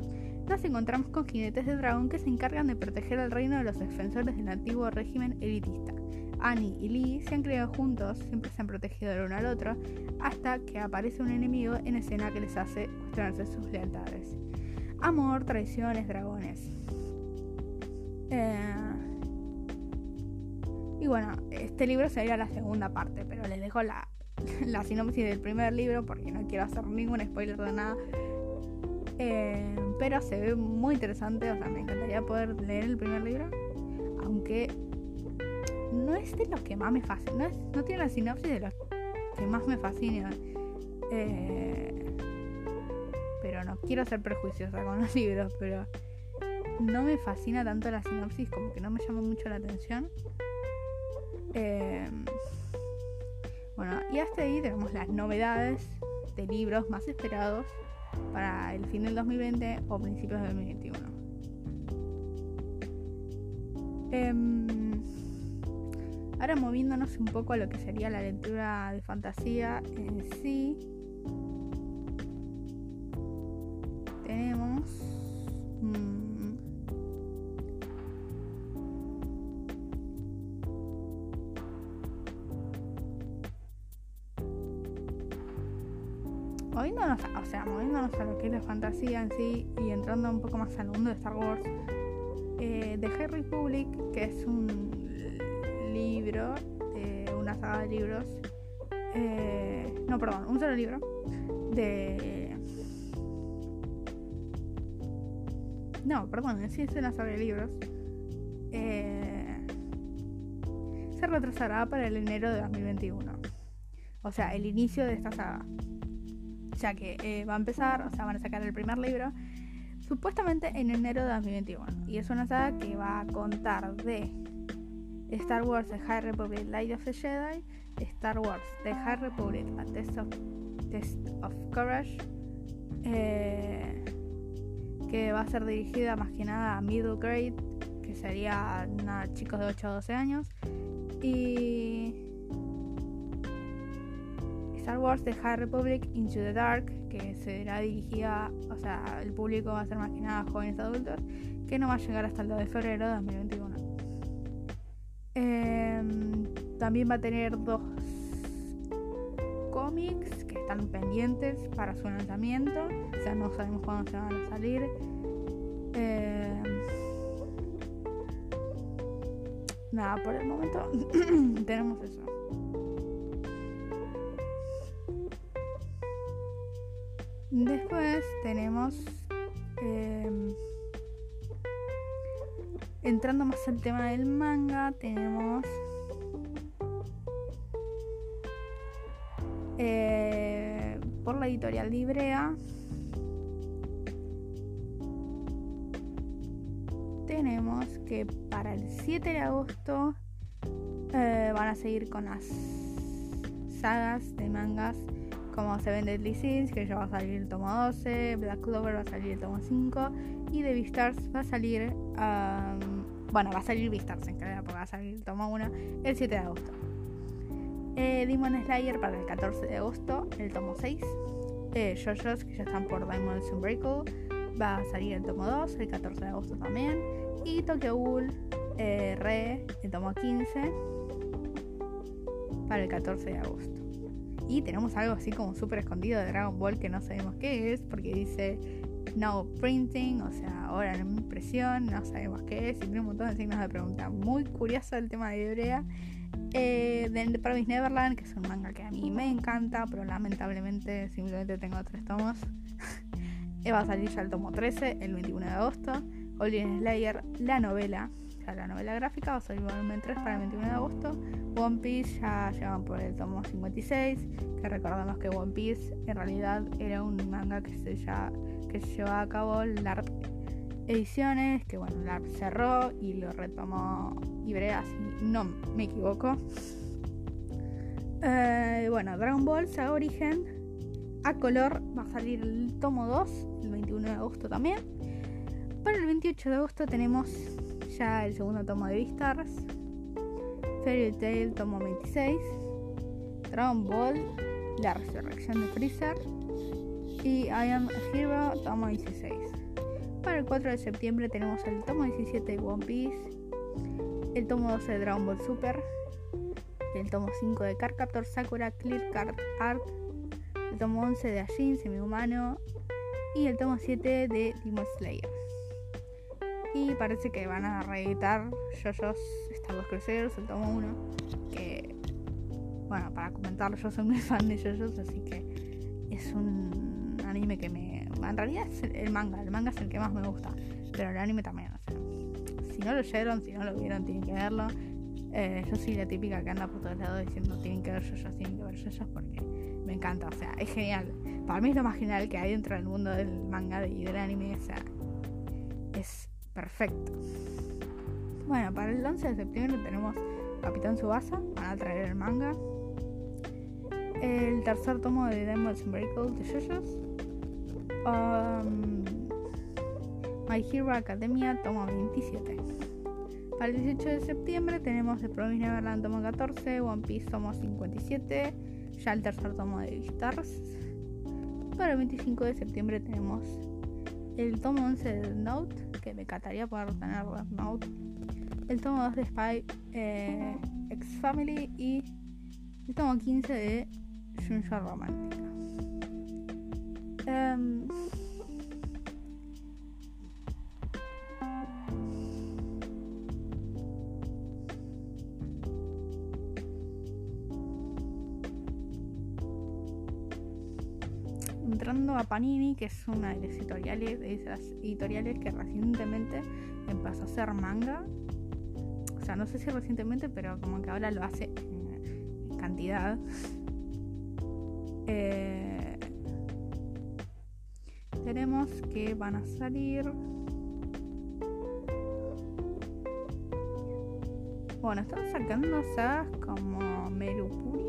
[0.49, 3.79] nos encontramos con jinetes de dragón que se encargan de proteger el reino de los
[3.79, 5.93] defensores del antiguo régimen elitista.
[6.41, 9.77] Annie y Lee se han criado juntos, siempre se han protegido el uno al otro,
[10.21, 14.37] hasta que aparece un enemigo en escena que les hace cuestionarse sus lealtades
[15.05, 16.61] amor, traiciones, dragones.
[18.31, 18.59] Eh,
[21.01, 25.73] y bueno, este libro sería la segunda parte, pero les dejo la sinopsis del primer
[25.75, 27.97] libro porque no quiero hacer ningún spoiler de nada.
[29.19, 33.49] Eh, pero se ve muy interesante, o sea, me encantaría poder leer el primer libro,
[34.23, 34.69] aunque
[35.93, 38.75] no es de los que más me fascina, no, tiene la sinopsis de los
[39.37, 40.31] que más me fascina.
[41.13, 42.05] Eh,
[43.43, 45.87] pero no quiero ser prejuiciosa con los libros, pero
[46.81, 50.09] no me fascina tanto la sinopsis, como que no me llama mucho la atención.
[51.53, 52.25] Em,
[53.77, 55.89] bueno, y hasta ahí tenemos las novedades
[56.37, 57.67] de libros más esperados
[58.33, 60.99] para el fin del 2020 o principios del 2021.
[64.13, 64.67] Em,
[66.41, 70.79] ahora moviéndonos un poco a lo que sería la lectura de fantasía en sí.
[74.35, 74.91] tenemos
[75.83, 76.34] mm,
[86.85, 90.41] moviéndonos, o sea, moviéndonos a lo que es la fantasía en sí y entrando un
[90.41, 91.63] poco más al mundo de Star Wars,
[92.61, 94.91] eh, The High Republic, que es un
[95.95, 96.55] libro,
[96.95, 98.27] eh, una saga de libros,
[99.15, 101.01] eh, no, perdón, un solo libro
[101.73, 102.55] de
[106.05, 107.71] No, perdón, sí es una saga de libros.
[108.73, 109.57] Eh,
[111.19, 113.33] se retrasará para el enero de 2021.
[114.21, 115.65] O sea, el inicio de esta saga.
[116.81, 119.33] Ya que eh, va a empezar, o sea, van a sacar el primer libro
[120.01, 121.87] supuestamente en enero de 2021.
[122.07, 124.31] Y es una saga que va a contar de
[125.31, 127.63] Star Wars The High Republic Light of the Jedi,
[128.01, 130.29] Star Wars The High Republic A Test of,
[130.91, 132.19] Test of Courage,
[133.05, 134.05] eh,
[135.11, 137.55] que va a ser dirigida más que nada a middle grade,
[138.03, 138.89] que sería
[139.35, 140.49] chicos de 8 a 12 años.
[141.23, 142.24] Y
[144.85, 149.71] Star Wars The High Republic Into the Dark, que será dirigida, o sea, el público
[149.71, 151.17] va a ser más que nada jóvenes adultos,
[151.67, 153.77] que no va a llegar hasta el 2 de febrero de 2021.
[155.37, 156.45] Em,
[156.79, 157.81] también va a tener dos
[159.73, 162.87] cómics que están pendientes para su lanzamiento.
[163.19, 164.83] O sea, no sabemos cuándo se van a salir.
[165.95, 166.63] Eh,
[169.93, 170.93] nada, por el momento
[171.65, 172.24] tenemos eso.
[177.57, 178.95] Después tenemos.
[179.81, 180.53] em,
[183.05, 185.65] entrando más al tema del manga, tenemos.
[189.79, 192.57] eh, por la editorial Librea.
[197.29, 200.15] Tenemos que para el 7 de agosto
[201.13, 202.45] eh, van a seguir con las
[203.81, 204.97] sagas de mangas
[205.55, 209.01] como Seven Deadly Sins, que ya va a salir el tomo 12, Black Clover va
[209.01, 210.11] a salir el tomo 5
[210.51, 214.75] y The Beastars va a salir, um, bueno, va a salir Beastars en realidad, porque
[214.75, 215.71] va a salir el tomo 1
[216.03, 216.73] el 7 de agosto.
[217.97, 221.01] Eh, Demon Slayer para el 14 de agosto, el tomo 6.
[221.75, 224.13] Eh, JoJo's, que ya están por Diamond Unbreakable,
[224.61, 227.01] va a salir el tomo 2, el 14 de agosto también.
[227.45, 228.33] Y Tokyo Ghoul,
[228.79, 230.73] eh, Re, el tomo 15,
[232.69, 233.84] para el 14 de agosto.
[234.49, 237.81] Y tenemos algo así como súper escondido de Dragon Ball que no sabemos qué es,
[237.83, 238.59] porque dice
[239.17, 243.29] no printing, o sea, ahora no impresión, no sabemos qué es, y tiene un montón
[243.29, 244.11] de signos de pregunta.
[244.11, 245.85] Muy curioso el tema de Ibrea.
[246.53, 251.09] Eh, de Promise Neverland, que es un manga que a mí me encanta, pero lamentablemente
[251.11, 252.39] simplemente tengo tres tomos.
[253.73, 255.93] Va a salir ya el tomo 13, el 21 de agosto.
[256.37, 258.11] Goblin Slayer, la novela,
[258.53, 261.17] la novela gráfica, va a salir volumen 3 para el 21 de agosto.
[261.57, 264.19] One Piece ya llevan por el tomo 56,
[264.61, 268.31] que recordamos que One Piece en realidad era un manga que se, ya,
[268.71, 270.09] que se llevaba a cabo LARP
[270.87, 276.37] Ediciones, que bueno, LARP cerró y lo retomó Ibrea, si no me equivoco.
[278.23, 280.45] Eh, bueno, Dragon Ball Saga Origen
[281.25, 284.79] a color va a salir el tomo 2, el 21 de agosto también.
[285.83, 287.31] Para el 28 de agosto tenemos
[287.99, 289.51] ya el segundo tomo de Beastars,
[290.85, 292.37] Fairy Tail tomo 26,
[293.51, 294.21] Dragon Ball,
[294.79, 296.17] La Resurrección de Freezer
[297.23, 299.33] y I Am a Hero tomo 16.
[300.23, 303.31] Para el 4 de septiembre tenemos el tomo 17 de One Piece,
[304.35, 305.83] el tomo 12 de Dragon Ball Super,
[306.95, 309.83] el tomo 5 de Card Captor Sakura Clear Card Art,
[310.73, 312.59] el tomo 11 de Ajin Semi-Humano
[313.37, 315.29] y el tomo 7 de Demon Slayer.
[316.75, 318.51] Y parece que van a reeditar
[318.83, 319.17] JoJo's
[319.53, 321.95] Star Wars Crusaders, el tomo 1, que,
[322.89, 327.71] bueno, para comentarlo, yo soy muy fan de JoJo's, así que es un anime que
[327.71, 328.03] me...
[328.03, 330.51] En realidad es el manga, el manga es el que más me gusta,
[330.93, 331.97] pero el anime también, o sea,
[332.73, 334.67] si no lo oyeron, si no lo vieron, tienen que verlo.
[335.33, 338.37] Eh, yo soy la típica que anda por todos lados diciendo tienen que ver JoJo's,
[338.37, 339.41] tienen que ver JoJo's porque
[339.85, 341.13] me encanta, o sea, es genial.
[341.47, 344.17] Para mí es lo más genial que hay dentro del mundo del manga y del
[344.17, 344.77] anime, o sea,
[345.95, 347.13] es perfecto.
[348.47, 350.15] Bueno, para el 11 de septiembre tenemos
[350.61, 352.55] Capitán Subasa, van a traer el manga.
[354.23, 356.99] El tercer tomo de Demon's Unbreakable de JoJo's.
[358.07, 359.05] Um,
[360.49, 362.57] My Hero Academia, tomo 27.
[363.59, 368.55] Para el 18 de septiembre tenemos The Promise Neverland, tomo 14, One Piece, tomo 57,
[368.99, 370.61] ya el tercer tomo de Beastars.
[371.77, 373.43] Para el 25 de septiembre tenemos
[374.37, 377.89] el tomo 11 de Note, que me encantaría poder tener Death Note.
[378.69, 380.57] El tomo 2 de Spy eh,
[380.91, 382.05] X Family y
[382.87, 383.89] el tomo 15 de
[384.47, 385.43] Junjo Romántica.
[387.27, 387.89] Em,
[402.19, 406.43] a Panini, que es una de las editoriales, de esas editoriales que recientemente
[406.89, 408.05] empezó a hacer manga.
[409.17, 413.19] O sea, no sé si recientemente, pero como que ahora lo hace en, cantidad.
[415.07, 415.99] Eh,
[418.25, 420.11] tenemos que van a salir.
[424.81, 427.84] Bueno, están sacando sagas como Merupuri.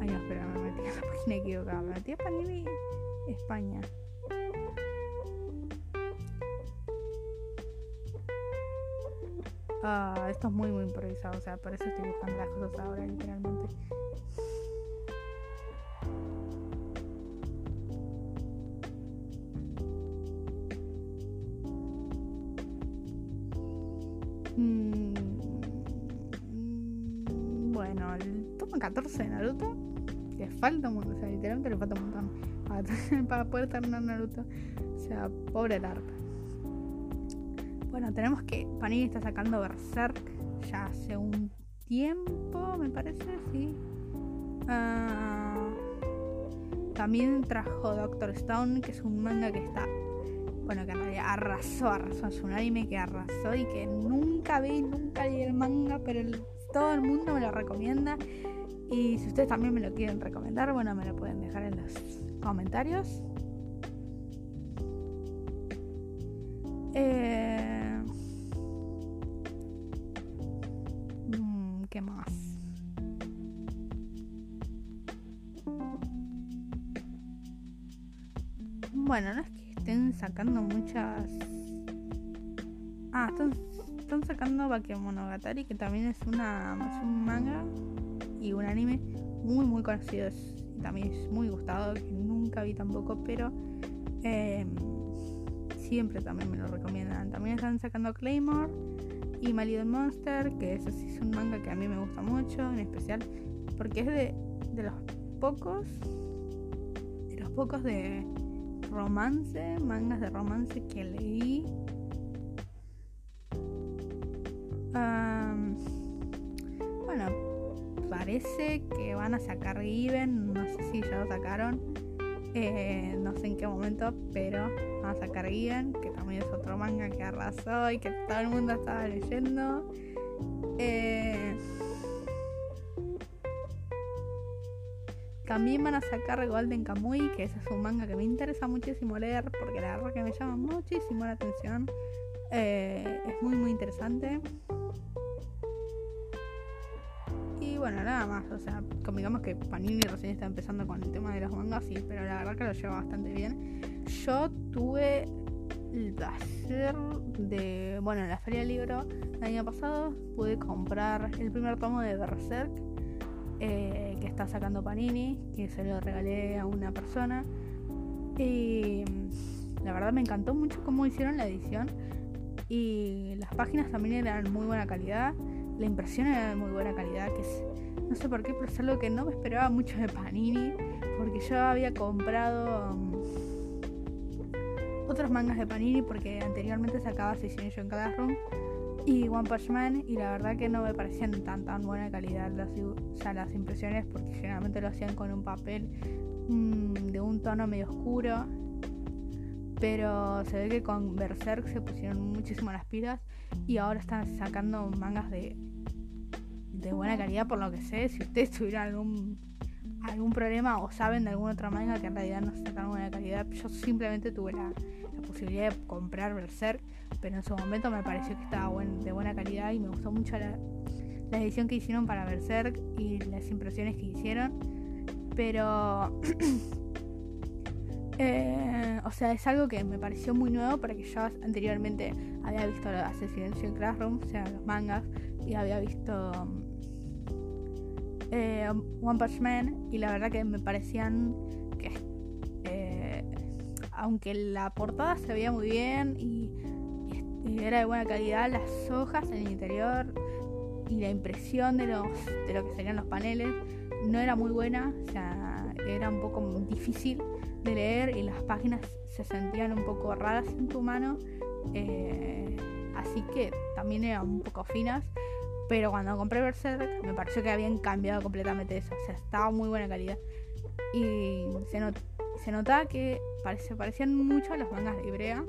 [0.00, 1.82] Ay, no, espera, me metí en la página equivocada.
[1.82, 2.64] Me metí a Panini
[3.28, 3.80] España.
[9.82, 11.38] Ah, esto es muy, muy improvisado.
[11.38, 13.74] O sea, por eso estoy buscando las cosas ahora, literalmente.
[28.68, 29.76] El tomo 14 de Naruto.
[30.38, 32.30] Le falta un montón, o sea, literalmente le falta un montón
[33.28, 34.44] para, poder terminar Naruto.
[34.96, 36.12] O sea, pobre arpa.
[37.90, 40.20] Bueno, tenemos que Panini está sacando Berserk
[40.70, 41.50] ya hace un
[41.86, 43.74] tiempo, me parece, sí.
[44.68, 45.56] Ah,
[46.94, 49.86] también trajo Doctor Stone, que es un manga que está.
[50.64, 52.26] Bueno, que en realidad arrasó, arrasó.
[52.26, 56.20] Es un anime que arrasó y que nunca vi, nunca leí el manga, pero
[56.72, 58.18] todo el mundo me lo recomienda.
[58.90, 61.92] Y si ustedes también me lo quieren recomendar, bueno, me lo pueden dejar en los
[62.40, 63.22] comentarios.
[66.94, 68.02] Eh,
[71.38, 72.58] mm, ¿Qué más?
[78.94, 81.30] Bueno, no es que estén sacando muchas...
[83.12, 83.52] Ah, están,
[83.98, 87.62] están sacando Bakemonogatari, que también es, una, es un manga
[88.40, 89.00] y un anime
[89.44, 90.30] muy muy conocido.
[90.82, 93.52] también es muy gustado, que nunca vi tampoco, pero...
[94.22, 94.66] Eh,
[95.88, 97.30] siempre también me lo recomiendan.
[97.30, 98.70] También están sacando Claymore
[99.40, 102.22] y My Little Monster, que eso sí es un manga que a mí me gusta
[102.22, 103.20] mucho, en especial
[103.76, 104.34] porque es de,
[104.74, 104.94] de los
[105.40, 105.86] pocos,
[107.28, 108.26] de los pocos de
[108.90, 111.64] romance, mangas de romance que leí.
[114.92, 115.27] bueno,
[118.08, 121.80] parece que van a sacar Given, no sé si ya lo sacaron,
[122.54, 124.68] eh, no sé en qué momento, pero
[125.04, 128.72] a sacar Given, que también es otro manga que arrasó y que todo el mundo
[128.72, 129.90] estaba leyendo.
[130.78, 131.56] Eh,
[135.46, 139.18] también van a sacar Golden Kamuy, que ese es un manga que me interesa muchísimo
[139.18, 141.90] leer, porque la verdad que me llama muchísimo la atención.
[142.50, 144.40] Eh, es muy muy interesante.
[147.88, 148.82] Bueno, nada más, o sea,
[149.16, 152.36] digamos que Panini recién está empezando con el tema de los mangas, sí, pero la
[152.36, 154.04] verdad que lo lleva bastante bien.
[154.26, 155.24] Yo tuve
[155.94, 156.94] el placer
[157.38, 162.02] de, bueno, en la feria del libro el año pasado pude comprar el primer tomo
[162.02, 162.70] de Berserk
[163.58, 167.42] eh, que está sacando Panini, que se lo regalé a una persona.
[168.36, 169.02] Y
[169.82, 171.90] la verdad me encantó mucho cómo hicieron la edición.
[172.68, 175.32] Y las páginas también eran muy buena calidad.
[175.78, 177.62] La impresión era de muy buena calidad, que es,
[178.08, 180.72] no sé por qué, pero es algo que no me esperaba mucho de Panini,
[181.18, 182.96] porque yo había comprado
[185.08, 188.36] otros mangas de Panini porque anteriormente sacaba Assassination Classroom
[189.06, 192.50] y One Punch Man y la verdad que no me parecían tan tan buena calidad
[192.52, 192.68] las,
[193.34, 195.88] las impresiones porque generalmente lo hacían con un papel
[196.48, 198.44] mm, de un tono medio oscuro
[199.80, 203.20] pero se ve que con Berserk se pusieron muchísimo las pilas
[203.66, 205.56] y ahora están sacando mangas de,
[206.80, 209.38] de buena calidad por lo que sé si ustedes tuvieran algún
[210.02, 213.46] algún problema o saben de algún otro manga que en realidad no tan buena calidad
[213.50, 214.72] yo simplemente tuve la
[215.28, 216.80] posibilidad de comprar Berserk,
[217.20, 220.38] pero en su momento me pareció que estaba de buena calidad y me gustó mucho
[220.38, 220.58] la,
[221.38, 224.58] edición que hicieron para Berserk y las impresiones que hicieron.
[225.36, 226.20] Pero,
[228.18, 232.14] eh, o sea, es algo que me pareció muy nuevo porque yo anteriormente
[232.44, 235.04] había visto Assassination Classroom, o sea, los mangas,
[235.46, 236.48] y había visto
[238.30, 238.68] eh,
[239.00, 241.34] One Punch Man y la verdad que me parecían
[241.78, 241.92] que
[243.98, 246.50] aunque la portada se veía muy bien y,
[247.60, 250.06] era de buena calidad, las hojas en el interior
[250.88, 252.06] y la impresión de, los,
[252.46, 253.48] de lo que serían los paneles
[254.06, 257.20] no era muy buena, o sea, era un poco difícil
[257.64, 261.18] de leer y las páginas se sentían un poco raras en tu mano,
[261.74, 262.56] eh,
[262.96, 265.04] así que también eran un poco finas.
[265.68, 268.94] Pero cuando compré Berserk me pareció que habían cambiado completamente eso.
[268.94, 270.18] O sea, estaba muy buena calidad.
[270.94, 272.00] Y se, notó
[272.44, 273.20] se notaba que
[273.58, 275.44] se parecían mucho a los mangas de Ibrea.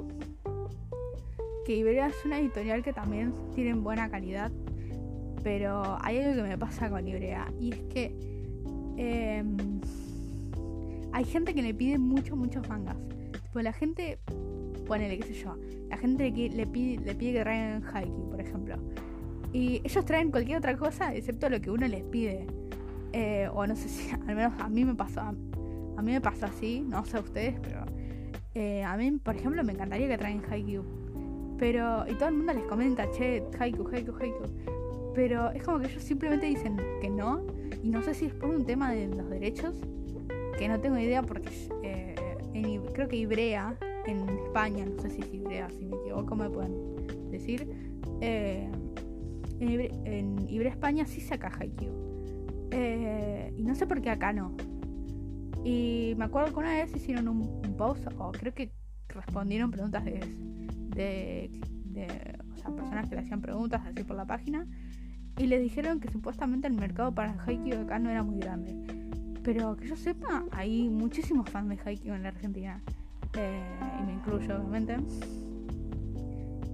[1.65, 4.51] Que Ibrea es una editorial que también tiene buena calidad.
[5.43, 7.51] Pero hay algo que me pasa con Ibrea.
[7.59, 8.15] Y es que
[8.97, 9.79] em,
[11.13, 12.97] hay gente que le pide muchos, muchos mangas.
[13.53, 14.19] Pues la gente,
[14.85, 15.55] ponele, qué sé yo,
[15.89, 18.75] la gente le, pide, le pide que traigan Haikyuu, por ejemplo.
[19.51, 22.45] Y ellos traen cualquier otra cosa excepto lo que uno les pide.
[23.13, 25.21] Eh, o no sé si, al menos a mí me pasó.
[25.21, 27.83] A mí me pasa así, no sé a ustedes, pero
[28.55, 30.83] eh, a mí, por ejemplo, me encantaría que traigan Haikyuu.
[31.57, 34.13] Pero, y todo el mundo les comenta, che, Haikyuu, Haikyuu.
[35.13, 37.41] Pero es como que ellos simplemente dicen que no.
[37.83, 39.75] Y no sé si es por un tema de los derechos,
[40.57, 41.49] que no tengo idea porque
[41.83, 42.15] eh,
[42.93, 47.31] creo que Ibrea en España, no sé si es Ibrea, si me equivoco me pueden
[47.31, 47.67] decir.
[48.21, 48.69] Eh,
[49.59, 51.93] en, Ibrea, España sí saca Haikyuu.
[53.57, 54.55] y no sé por qué acá no.
[55.63, 58.71] Y me acuerdo que una vez hicieron un, post, o creo que
[59.07, 60.19] respondieron preguntas de,
[60.89, 64.67] de, o sea, personas que le hacían preguntas así por la página.
[65.37, 68.75] y les dijeron que supuestamente el mercado para Haikyuu acá no era muy grande.
[69.43, 72.81] Pero que yo sepa, hay muchísimos fans de Haikyuu en la Argentina.
[73.37, 73.63] Eh,
[73.99, 74.97] y me incluyo, obviamente.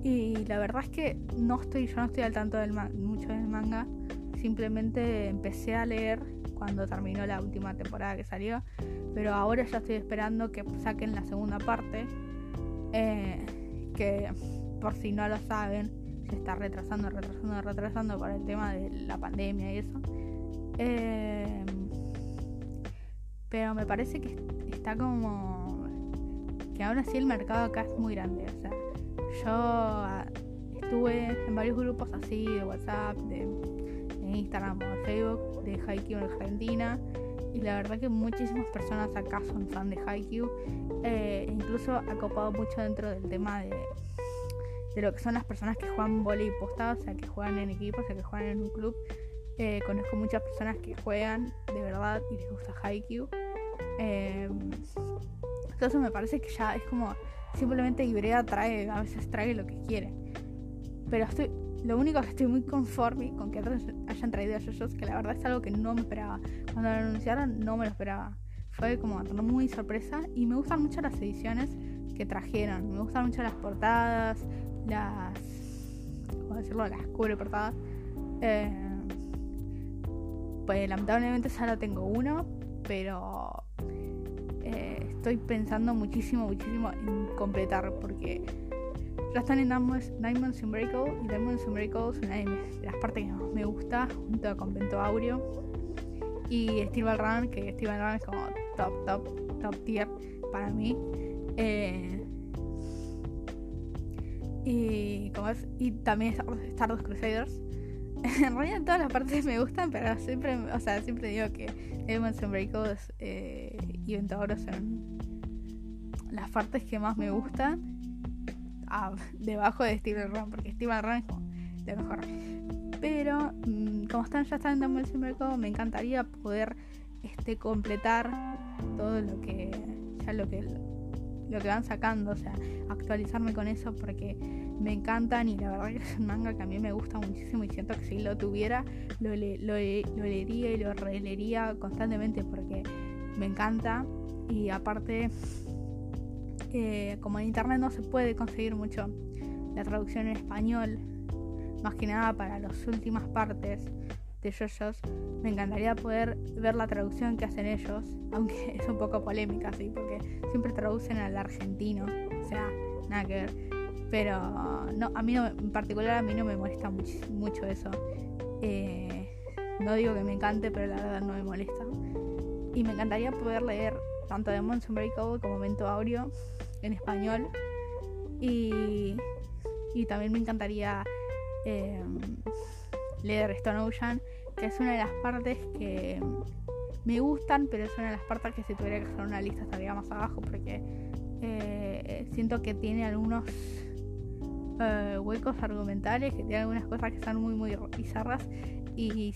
[0.06, 3.48] Y la verdad es que no estoy, yo no estoy al tanto del mucho del
[3.48, 3.88] manga.
[4.40, 6.20] Simplemente empecé a leer
[6.54, 8.62] cuando terminó la última temporada que salió.
[9.16, 12.06] Pero ahora ya estoy esperando que saquen la segunda parte.
[12.94, 13.48] Eh,
[13.96, 14.32] que
[14.80, 15.90] por si no lo saben,
[16.30, 20.02] se está retrasando, retrasando, retrasando por el tema de la pandemia y eso.
[20.78, 21.66] Eh,
[23.50, 24.36] pero me parece que
[24.72, 25.88] está como
[26.76, 28.46] que ahora sí el mercado acá es muy grande.
[28.46, 28.85] O sea,
[29.44, 30.26] yo ah,
[30.82, 33.48] estuve en varios grupos así de WhatsApp, de,
[34.26, 37.00] Instagram o de Facebook, de Haikyuu en Argentina.
[37.54, 40.50] Y la verdad que muchísimas personas acá son fan de Haikyuu.
[41.04, 43.70] Eh, incluso ha copado mucho dentro del tema de,
[44.96, 47.70] de lo que son las personas que juegan volei postado, o sea, que juegan en
[47.70, 48.96] equipo, o sea, que juegan en un club.
[49.58, 53.30] Eh, conozco muchas personas que juegan de verdad y les gusta Haikyuu.
[54.00, 54.50] Eh,
[55.72, 57.16] entonces me parece que ya es como
[57.56, 60.14] simplemente Ibrea trae, a veces trae lo que quiere.
[61.10, 61.50] Pero estoy,
[61.84, 65.36] lo único que estoy muy conforme con que hayan traído a ellos, que la verdad
[65.38, 66.40] es algo que no me esperaba.
[66.74, 68.38] Cuando lo anunciaron no me lo esperaba.
[68.72, 71.78] Fue como muy sorpresa y me gustan mucho las ediciones
[72.16, 72.92] que trajeron.
[72.92, 74.46] Me gustan mucho las portadas,
[74.88, 75.40] las.
[76.28, 76.88] ¿Cómo decirlo?
[76.88, 77.76] Las cubre portadas.
[78.42, 78.70] Eh,
[80.66, 82.46] pues lamentablemente solo tengo uno,
[82.88, 83.45] pero
[84.66, 88.44] eh, estoy pensando muchísimo, muchísimo en completar porque
[89.34, 93.54] ya están en Diamonds Unbreakable y Diamonds Unbreakable es una de, las partes que más
[93.54, 95.64] me gusta junto a Convento Aureo
[96.50, 100.08] y Steel Run, que Steel Run es como top, top, top tier
[100.52, 100.98] para mí.
[101.58, 102.26] Eh,
[104.64, 106.36] y, como es, y también
[106.70, 107.65] Stardust Crusaders.
[108.44, 111.68] en realidad todas las partes me gustan, pero siempre, o sea, siempre digo que
[112.08, 115.20] Demons and eh, y Ventauros son
[116.32, 117.82] las partes que más me gustan
[118.88, 121.42] ah, debajo de Steven Run, porque Steven Run es como
[121.86, 122.20] lo mejor.
[123.00, 126.76] Pero mm, como están ya están en and Breakouts, me encantaría poder
[127.24, 128.32] este completar
[128.98, 129.72] todo lo que
[130.26, 130.60] ya lo que
[131.50, 132.54] lo que van sacando, o sea,
[132.90, 134.36] actualizarme con eso porque
[134.80, 137.64] me encantan y la verdad que es un manga que a mí me gusta muchísimo
[137.64, 138.84] y siento que si lo tuviera
[139.20, 142.84] lo, leería y lo releería constantemente porque
[143.38, 144.06] me encanta.
[144.50, 145.32] Y aparte
[146.74, 149.08] eh, como en internet no se puede conseguir mucho
[149.76, 151.00] la traducción en español
[151.84, 153.80] más que nada para las últimas partes
[154.50, 155.02] de JoJo's
[155.42, 159.92] me encantaría poder ver la traducción que hacen ellos aunque es un poco polémica sí
[159.94, 160.20] porque
[160.52, 162.70] siempre traducen al argentino o sea
[163.10, 163.76] nada que ver
[164.12, 164.40] pero
[164.94, 167.90] no, a mí en particular a mí no me molesta mucho, eso.
[168.62, 169.30] Eh,
[169.80, 171.84] no digo que me encante, pero la verdad no me molesta.
[172.74, 173.94] Y me encantaría poder leer
[174.28, 176.32] tanto de Monson Breakable como Mento Aureo
[176.82, 177.50] en español.
[178.40, 179.18] Y,
[179.94, 181.04] y también me encantaría
[181.66, 182.02] eh,
[183.24, 184.22] leer Stone Ocean,
[184.62, 186.22] es una de las partes que
[187.06, 189.62] me gustan, pero es una de las partes que si tuviera que hacer una lista
[189.62, 190.82] estaría más abajo, porque
[191.42, 193.44] eh, siento que tiene algunos
[194.80, 198.48] eh, huecos argumentales, que tiene algunas cosas que están muy, muy bizarras.
[198.96, 199.34] Y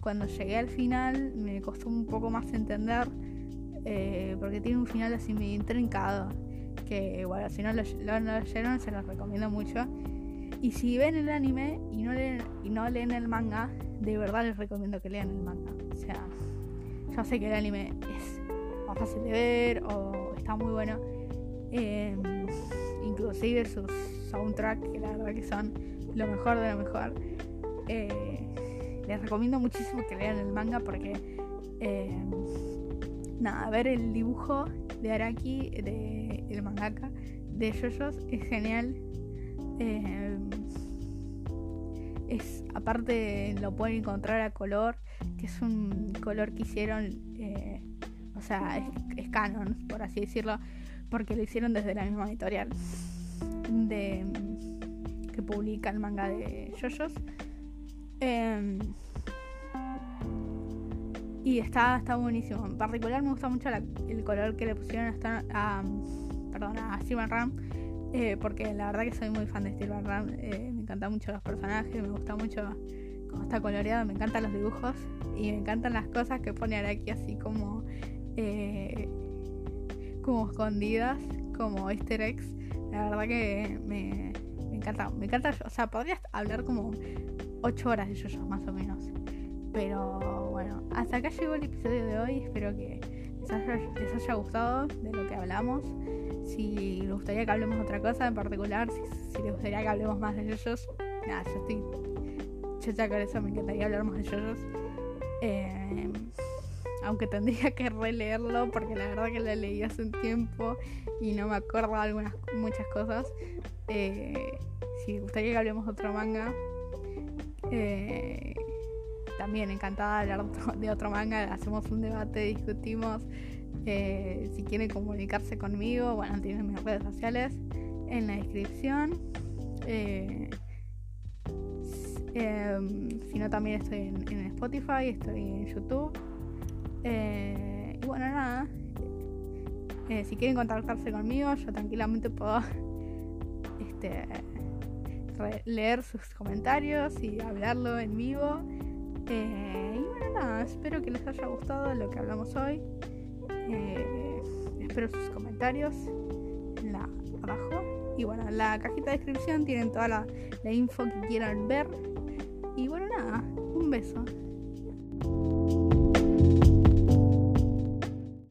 [0.00, 3.08] cuando llegué al final me costó un poco más entender,
[3.84, 6.30] eh, porque tiene un final así medio intrincado.
[6.88, 9.86] Que bueno, si no lo, leyeron, se los recomiendo mucho.
[10.62, 13.68] Y si ven el anime y no leen, y no leen el manga,
[14.00, 15.72] de verdad les recomiendo que lean el manga.
[15.92, 16.24] O sea,
[17.14, 18.40] yo sé que el anime es
[18.86, 21.00] más fácil de ver o está muy bueno.
[21.72, 22.16] Eh,
[23.04, 23.90] inclusive sus
[24.30, 25.72] soundtrack, que la verdad que son
[26.14, 27.12] lo mejor de lo mejor.
[27.88, 28.38] Eh,
[29.08, 31.12] les recomiendo muchísimo que lean el manga porque
[31.80, 32.16] eh,
[33.40, 34.66] nada, ver el dibujo
[35.00, 37.10] de Araki, de el mangaka,
[37.48, 38.94] de JoJo's es genial.
[39.82, 40.38] Eh,
[42.28, 44.96] es aparte lo pueden encontrar a color,
[45.38, 47.10] que es un color que hicieron,
[48.36, 48.80] o sea,
[49.16, 50.58] es, canon, por así decirlo,
[51.10, 52.68] porque lo hicieron desde la misma editorial
[53.68, 54.24] de
[55.32, 57.14] que publica el manga de JoJo's.
[58.20, 58.78] Em,
[61.44, 62.66] y está, está buenísimo.
[62.66, 63.68] En particular me gusta mucho
[64.08, 65.82] el color que le pusieron a, a,
[66.52, 67.52] perdón, a Ram.
[68.12, 70.28] Eh, porque la verdad que soy muy fan de Steven Ram.
[70.38, 72.68] Eh, me encantan mucho los personajes, me gusta mucho
[73.30, 74.94] cómo está coloreado, me encantan los dibujos
[75.34, 77.84] y me encantan las cosas que pone Araki así como,
[78.36, 79.08] eh,
[80.22, 81.18] como escondidas,
[81.56, 82.46] como easter eggs.
[82.90, 84.32] La verdad que me,
[84.72, 86.90] encanta, me encanta, o sea, podrías hablar como
[87.62, 89.10] 8 horas de yoyos más o menos.
[89.72, 92.38] Pero bueno, hasta acá llegó el episodio de hoy.
[92.40, 93.00] Espero que
[93.58, 95.82] les haya, gustado de lo que hablamos.
[96.44, 100.18] Si les gustaría que hablemos de otra cosa en particular, si, les gustaría que hablemos
[100.18, 100.88] más de yoyos,
[101.26, 101.60] nada, yo
[102.80, 104.58] estoy ya con eso, me encantaría hablar más de yoyos.
[105.40, 106.10] Eh,
[107.04, 110.76] aunque tendría que releerlo porque la verdad que lo leí hace un tiempo
[111.20, 113.32] y no me acuerdo algunas muchas cosas.
[113.88, 114.58] Eh,
[115.04, 116.52] si gustaría que hablemos de otro manga,
[117.70, 118.51] eh,
[119.42, 123.26] también encantada de hablar de otro manga, hacemos un debate, discutimos.
[123.86, 127.52] Eh, si quieren comunicarse conmigo, bueno, tienen mis redes sociales
[128.06, 129.18] en la descripción.
[133.32, 136.16] si no, también estoy en Spotify, estoy en YouTube.
[137.02, 138.68] Eh, y bueno, nada.
[140.08, 142.60] Eh, si quieren contactarse conmigo, yo tranquilamente puedo
[143.80, 144.24] este,
[145.64, 148.60] leer sus comentarios y hablarlo en vivo.
[149.28, 152.80] Eh, y bueno, nada, espero que les haya gustado lo que hablamos hoy.
[154.80, 155.94] espero sus comentarios
[156.82, 157.08] en la,
[157.42, 158.14] abajo.
[158.18, 160.26] Y bueno, en la cajita de descripción tienen toda la
[160.72, 161.86] info que quieran ver.
[162.76, 163.44] Y bueno, nada,
[163.74, 164.24] un beso.